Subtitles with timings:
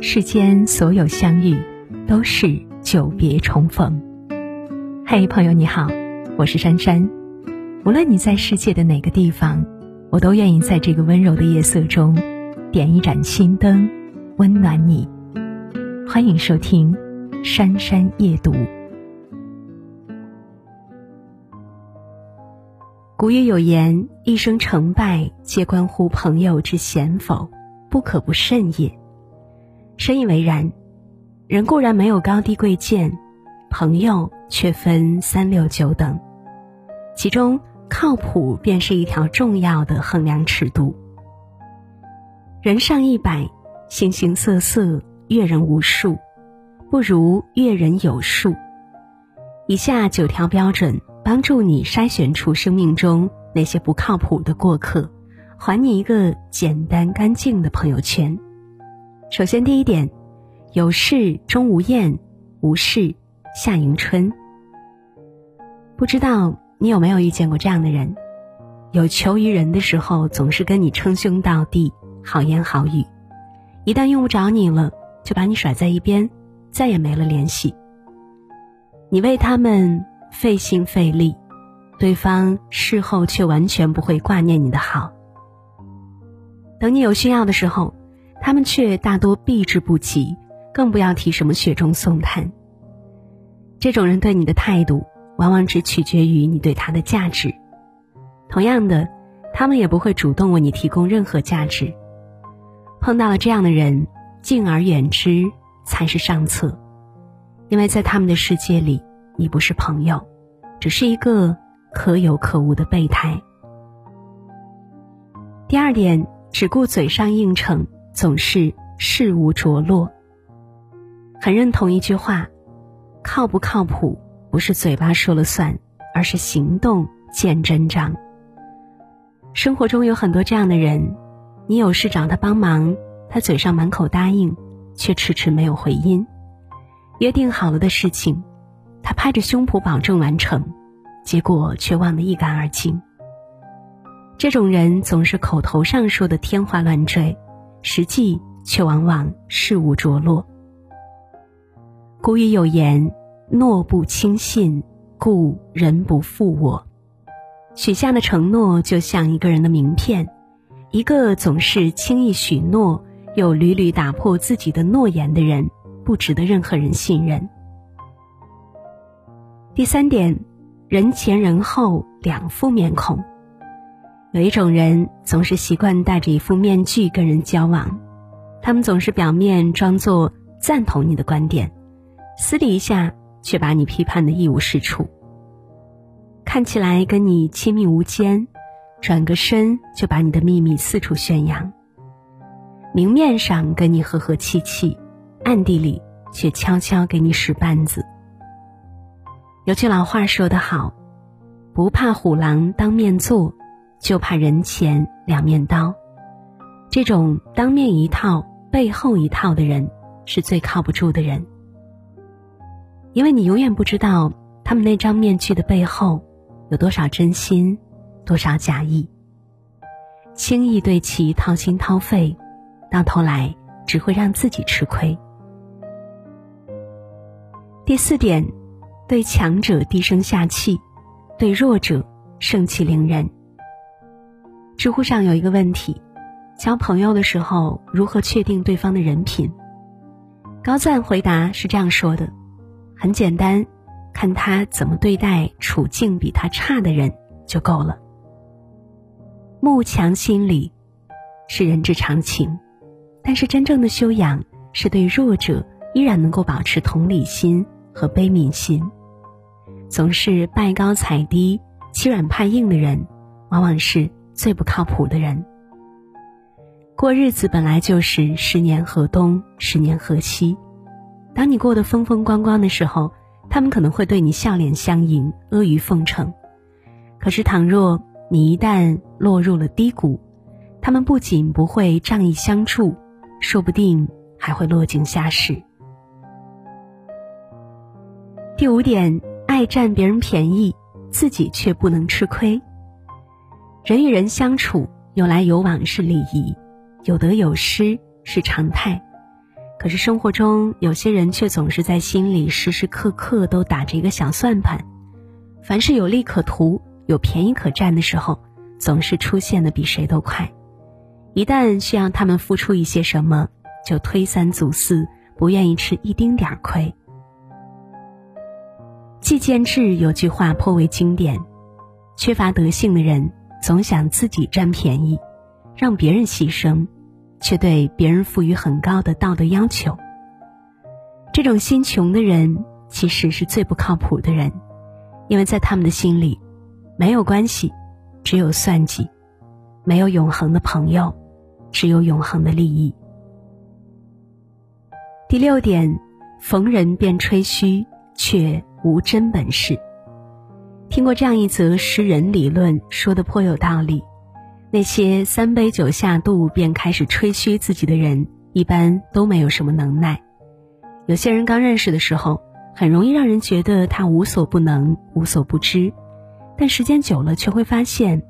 [0.00, 1.58] 世间所有相遇，
[2.06, 4.00] 都是久别重逢。
[5.04, 5.88] 嘿，朋友你好，
[6.36, 7.10] 我是珊珊。
[7.84, 9.66] 无论你在世界的哪个地方，
[10.10, 12.16] 我都愿意在这个温柔的夜色中，
[12.70, 13.90] 点一盏心灯，
[14.36, 15.08] 温暖你。
[16.08, 16.94] 欢迎收听
[17.44, 18.52] 《珊珊夜读》。
[23.16, 27.50] 古语有言：“一生成败，皆关乎朋友之贤否，
[27.90, 28.96] 不可不慎也。”
[29.98, 30.72] 深以为然。
[31.46, 33.18] 人固然没有高低贵贱，
[33.68, 36.18] 朋友却分三六九等，
[37.14, 40.96] 其中靠谱便是一条重要的衡量尺度。
[42.62, 43.46] 人上一百，
[43.90, 46.16] 形形色色，阅人无数，
[46.90, 48.54] 不如阅人有数。
[49.66, 50.98] 以下九条标准。
[51.24, 55.10] 帮助你筛选出生命中那些不靠谱的过客，
[55.58, 58.38] 还你一个简单干净的朋友圈。
[59.30, 60.10] 首先，第一点，
[60.72, 62.18] 有事钟无艳，
[62.60, 63.14] 无事
[63.54, 64.32] 夏迎春。
[65.96, 68.16] 不知道你有没有遇见过这样的人？
[68.92, 71.92] 有求于人的时候，总是跟你称兄道弟，
[72.24, 73.04] 好言好语；
[73.84, 74.90] 一旦用不着你了，
[75.22, 76.30] 就把你甩在一边，
[76.70, 77.74] 再也没了联系。
[79.10, 80.04] 你为他们。
[80.30, 81.34] 费心费力，
[81.98, 85.10] 对方事后却完全不会挂念你的好。
[86.78, 87.94] 等你有需要的时候，
[88.48, 90.34] 他们却大多避之不及，
[90.72, 92.50] 更不要提什么雪中送炭。
[93.78, 95.04] 这种人对你的态度，
[95.36, 97.54] 往往只取决于你对他的价值。
[98.48, 99.06] 同样的，
[99.52, 101.92] 他们也不会主动为你提供任何价值。
[103.02, 104.06] 碰到了这样的人，
[104.40, 105.44] 敬而远之
[105.84, 106.80] 才是上策，
[107.68, 109.02] 因为在他们的世界里。
[109.36, 110.26] 你不是朋友，
[110.80, 111.54] 只是一个
[111.92, 113.42] 可有可无的备胎。
[115.68, 117.86] 第二点，只顾嘴上应承，
[118.18, 120.10] 总是事无着落。
[121.40, 122.48] 很认同一句话：
[123.22, 124.18] 靠不靠谱，
[124.50, 125.78] 不是嘴巴说了算，
[126.12, 128.16] 而是行动见真章。
[129.52, 131.14] 生活中有很多这样的人，
[131.68, 132.96] 你有事找他帮忙，
[133.30, 134.56] 他嘴上满口答应，
[134.96, 136.26] 却迟迟没有回音。
[137.20, 138.42] 约定好了的事情。
[139.00, 140.74] 他拍着胸脯保证完成，
[141.24, 143.00] 结果却忘得一干二净。
[144.36, 147.38] 这种人总是口头上说的天花乱坠，
[147.82, 150.46] 实际却往往事无着落。
[152.20, 153.12] 古语有言
[153.50, 154.82] ：“诺不轻信，
[155.18, 156.86] 故人不负我。”
[157.74, 160.28] 许下的承诺就像一个人的名片，
[160.90, 163.04] 一个总是轻易许诺
[163.36, 165.70] 又屡屡打破自己的诺言的人，
[166.04, 167.48] 不值得任何人信任。
[169.74, 170.40] 第三点，
[170.88, 173.22] 人前人后两副面孔。
[174.32, 177.98] 有一种人总是习惯戴着一副面具跟人交往，
[178.60, 181.72] 他们总是表面装作赞同你的观点，
[182.36, 185.08] 私底下却把你批判的一无是处。
[186.44, 188.48] 看起来跟你亲密无间，
[189.00, 191.72] 转个身就把你的秘密四处宣扬。
[192.92, 194.98] 明面上跟你和和气气，
[195.42, 196.02] 暗地里
[196.32, 198.04] 却悄悄给你使绊子。
[199.64, 200.92] 有句老话说得好，
[201.72, 203.54] 不怕虎狼当面坐，
[204.00, 205.94] 就怕人前两面刀。
[206.90, 209.90] 这种当面一套背后一套的人，
[210.24, 211.46] 是最靠不住的人。
[213.12, 214.32] 因为你永远不知道
[214.64, 216.22] 他们那张面具的背后，
[216.70, 217.78] 有多少真心，
[218.24, 219.08] 多少假意。
[220.34, 222.36] 轻易对其掏心掏肺，
[222.90, 223.54] 到头来
[223.86, 225.18] 只会让自己吃亏。
[227.84, 228.46] 第四点。
[229.08, 230.78] 对强者低声下气，
[231.38, 232.06] 对弱者
[232.40, 233.30] 盛气凌人。
[234.78, 236.00] 知乎上有一个问题：
[236.56, 239.52] 交朋友的时候如何确定对方的人品？
[240.62, 242.30] 高赞回答是这样说的：
[242.96, 243.66] 很简单，
[244.14, 247.12] 看他怎么对待处境比他差的人
[247.44, 247.98] 就够了。
[249.60, 250.70] 慕强心理
[251.48, 252.56] 是人之常情，
[253.24, 258.80] 但是真正的修养是对弱者依然能够保持同理心和悲悯心。
[259.88, 261.60] 总是拜高踩低、
[261.92, 263.08] 欺软怕硬的人，
[263.50, 264.08] 往往是
[264.38, 265.44] 最不靠谱的人。
[266.96, 270.56] 过日子本来就是十年河东，十年河西。
[271.34, 273.12] 当你过得风风光光的时候，
[273.50, 276.32] 他们可能会对你笑脸相迎、阿谀奉承；
[277.18, 278.00] 可是，倘若
[278.30, 280.20] 你一旦落入了低谷，
[280.80, 282.94] 他们不仅不会仗义相助，
[283.40, 284.08] 说不定
[284.38, 285.60] 还会落井下石。
[288.56, 289.20] 第五点。
[289.48, 290.74] 爱占别人便宜，
[291.10, 292.60] 自己却不能吃亏。
[293.88, 296.54] 人与人相处，有来有往是礼仪，
[297.04, 299.02] 有得有失是常态。
[299.78, 304.84] 可是生活中有些人却总是在心里时时刻刻都打着一个小算盘，
[305.62, 308.38] 凡是有利可图、有便宜可占的时候，
[308.78, 310.52] 总是出现的比谁都快。
[311.32, 313.48] 一旦需要他们付出一些什么，
[313.86, 315.08] 就推三阻四，
[315.38, 316.94] 不愿意吃一丁点儿亏。
[319.22, 321.40] 季建志有句话颇为经典：
[322.18, 325.18] 缺乏德性的人总想自己占便宜，
[325.76, 326.86] 让别人牺牲，
[327.40, 329.96] 却对别人赋予很高的道德要求。
[331.32, 334.52] 这种心穷的人其实是最不靠谱的人，
[335.28, 336.40] 因为在他们的心里，
[336.96, 337.72] 没有关系，
[338.24, 339.04] 只有算计；
[339.84, 341.14] 没有永恒的朋友，
[341.70, 342.94] 只有永恒的利益。
[345.28, 346.00] 第六点，
[346.40, 348.62] 逢人便吹嘘，却。
[348.84, 349.76] 无真本事。
[350.90, 354.02] 听过这样一则识人理论，说的颇有道理。
[354.70, 360.22] 那些三杯酒下肚便开始吹嘘自己的人，一般都没有什么能耐。
[361.06, 362.40] 有些人刚认识的时候，
[362.74, 365.92] 很容易让人觉得他无所不能、无所不知，
[366.56, 368.22] 但时间久了，却会发现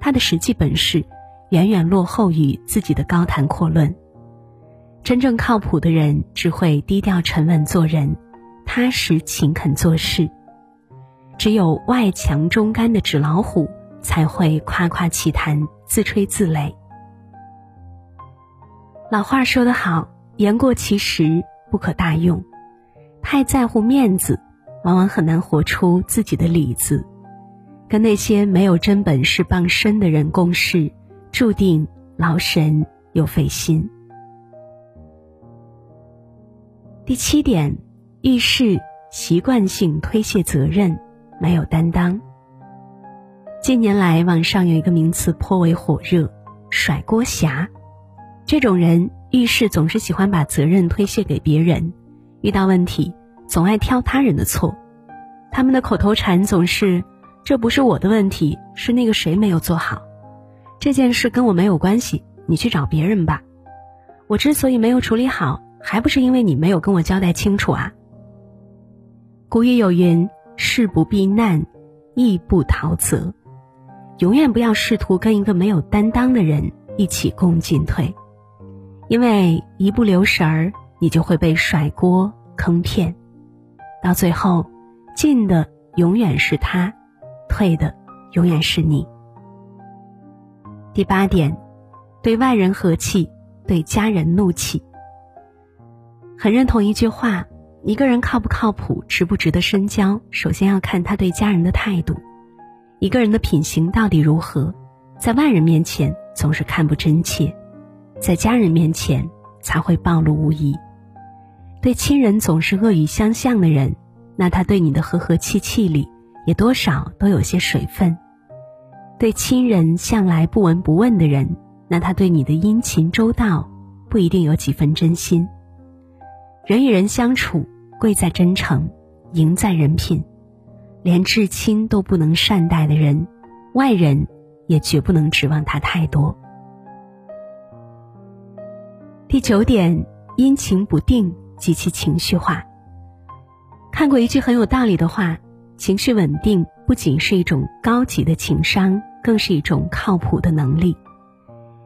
[0.00, 1.04] 他的实际本事
[1.50, 3.94] 远远落后于自己的高谈阔论。
[5.02, 8.16] 真正靠谱的人，只会低调沉稳做人。
[8.64, 10.28] 踏实勤恳做事，
[11.38, 13.68] 只有外强中干的纸老虎
[14.00, 16.74] 才会夸夸其谈、自吹自擂。
[19.10, 22.44] 老话说得好：“言过其实，不可大用。”
[23.22, 24.40] 太在乎面子，
[24.84, 27.04] 往往很难活出自己的里子。
[27.88, 30.92] 跟那些没有真本事傍身的人共事，
[31.30, 31.86] 注定
[32.16, 33.88] 劳神又费心。
[37.04, 37.76] 第七点。
[38.22, 40.98] 遇事习惯性推卸责任，
[41.40, 42.20] 没有担当。
[43.62, 46.32] 近年来，网上有一个名词颇为火热
[46.70, 47.68] ——“甩锅侠”。
[48.46, 51.92] 这种人遇事总是喜欢把责任推卸给别人，
[52.42, 53.12] 遇到问题
[53.48, 54.76] 总爱挑他人的错。
[55.50, 57.02] 他们的口头禅总是
[57.42, 60.02] ：“这不是我的问题，是那个谁没有做好。
[60.78, 63.42] 这件事跟我没有关系，你去找别人吧。
[64.28, 67.92] 我之所以没有处理好，还不是因为你没有跟我交代清楚啊。”
[69.48, 71.64] 古语有云：“事不避难，
[72.14, 73.32] 义不逃责。”
[74.18, 78.14] 永远不要试图跟一个没有担当的人一起共进退，
[79.08, 83.14] 因为一不留神儿，你就会被甩锅坑骗，
[84.02, 84.64] 到最后，
[85.14, 86.94] 进的永远是他，
[87.46, 87.94] 退的
[88.32, 89.06] 永远是你。
[90.94, 91.54] 第八点，
[92.22, 93.28] 对外人和气，
[93.66, 94.82] 对家人怒气。
[96.38, 97.44] 很认同一句话。
[97.86, 102.16] 一个人靠不靠谱，值不值得深交，首先要看他对家人的态度。
[102.98, 104.74] 一个人的品行到底如何，
[105.20, 107.54] 在外人面前总是看不真切，
[108.20, 109.30] 在家人面前
[109.62, 110.74] 才会暴露无遗。
[111.80, 113.94] 对亲人总是恶语相向的人，
[114.34, 116.08] 那他对你的和和气气里
[116.44, 118.18] 也多少都有些水分。
[119.16, 121.56] 对亲人向来不闻不问的人，
[121.86, 123.70] 那他对你的殷勤周到
[124.10, 125.46] 不一定有几分真心。
[126.66, 127.64] 人与人相处。
[127.98, 128.90] 贵在真诚，
[129.32, 130.24] 赢在人品。
[131.02, 133.28] 连至亲都不能善待的人，
[133.74, 134.26] 外人
[134.66, 136.36] 也绝不能指望他太多。
[139.28, 140.04] 第九点，
[140.36, 142.64] 阴晴不定及其情绪化。
[143.92, 145.38] 看过一句很有道理的话：
[145.76, 150.96] 情绪稳定不仅是一种高级的情商，更是一种靠谱的能力。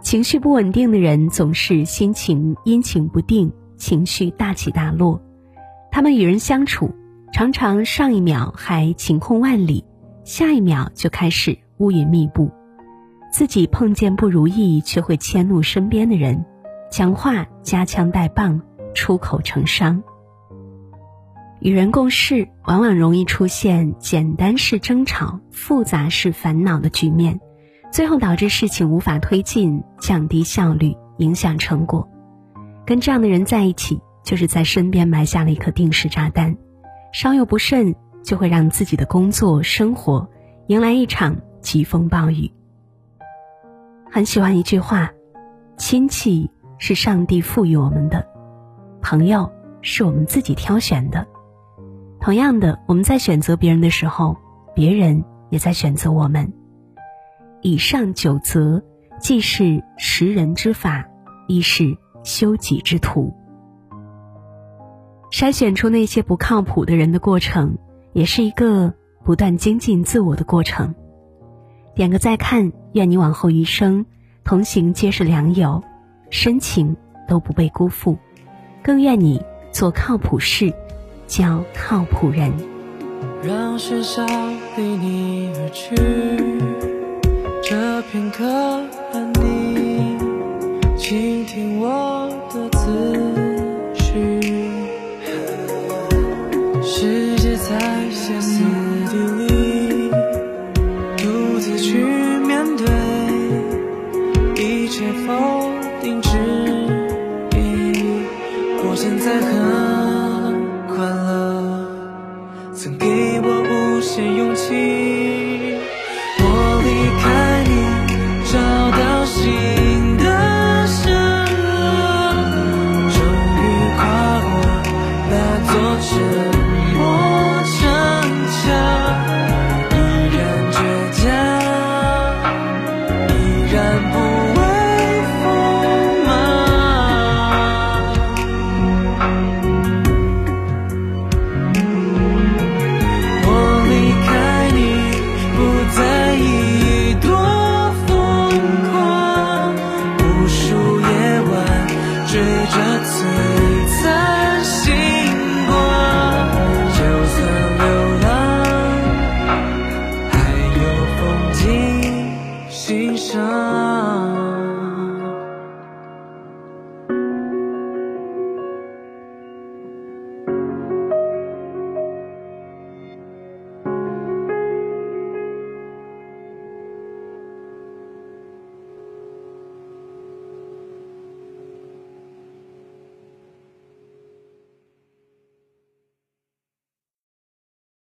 [0.00, 5.22] 情绪不稳定的人，总是心情阴晴不定，情绪大起大落。
[5.94, 6.92] 他们与人相处，
[7.32, 9.84] 常常上一秒还晴空万里，
[10.24, 12.50] 下一秒就开始乌云密布。
[13.32, 16.44] 自己碰见不如意，却会迁怒身边的人，
[16.90, 18.60] 讲话夹枪带棒，
[18.92, 20.02] 出口成伤。
[21.60, 27.38] 与人共事，往往容易出现简单式争吵、复杂式烦恼的局面，
[27.92, 32.08] 最后导致事情无法推进，降低效率，影响成果。
[32.84, 34.00] 跟这样的人在一起。
[34.24, 36.56] 就是在身边埋下了一颗定时炸弹，
[37.12, 40.28] 稍有不慎就会让自己的工作生活
[40.66, 42.50] 迎来一场疾风暴雨。
[44.10, 45.12] 很喜欢一句话
[45.76, 48.26] ：“亲戚是上帝赋予我们的，
[49.02, 49.52] 朋友
[49.82, 51.26] 是我们自己挑选的。”
[52.20, 54.36] 同样的，我们在选择别人的时候，
[54.74, 56.50] 别人也在选择我们。
[57.60, 58.82] 以上九则，
[59.20, 61.06] 既是识人之法，
[61.46, 63.34] 亦是修己之途。
[65.34, 67.76] 筛选出那些不靠谱的人的过程，
[68.12, 70.94] 也是一个不断精进自我的过程。
[71.96, 74.06] 点个再看，愿你往后余生
[74.44, 75.82] 同行皆是良友，
[76.30, 78.16] 深情都不被辜负。
[78.80, 80.72] 更愿你做靠谱事，
[81.26, 82.52] 交靠谱人。
[83.42, 84.24] 让喧嚣
[84.76, 85.96] 离你而去，
[87.60, 88.46] 这片刻
[89.12, 90.16] 安宁，
[90.96, 92.13] 倾听我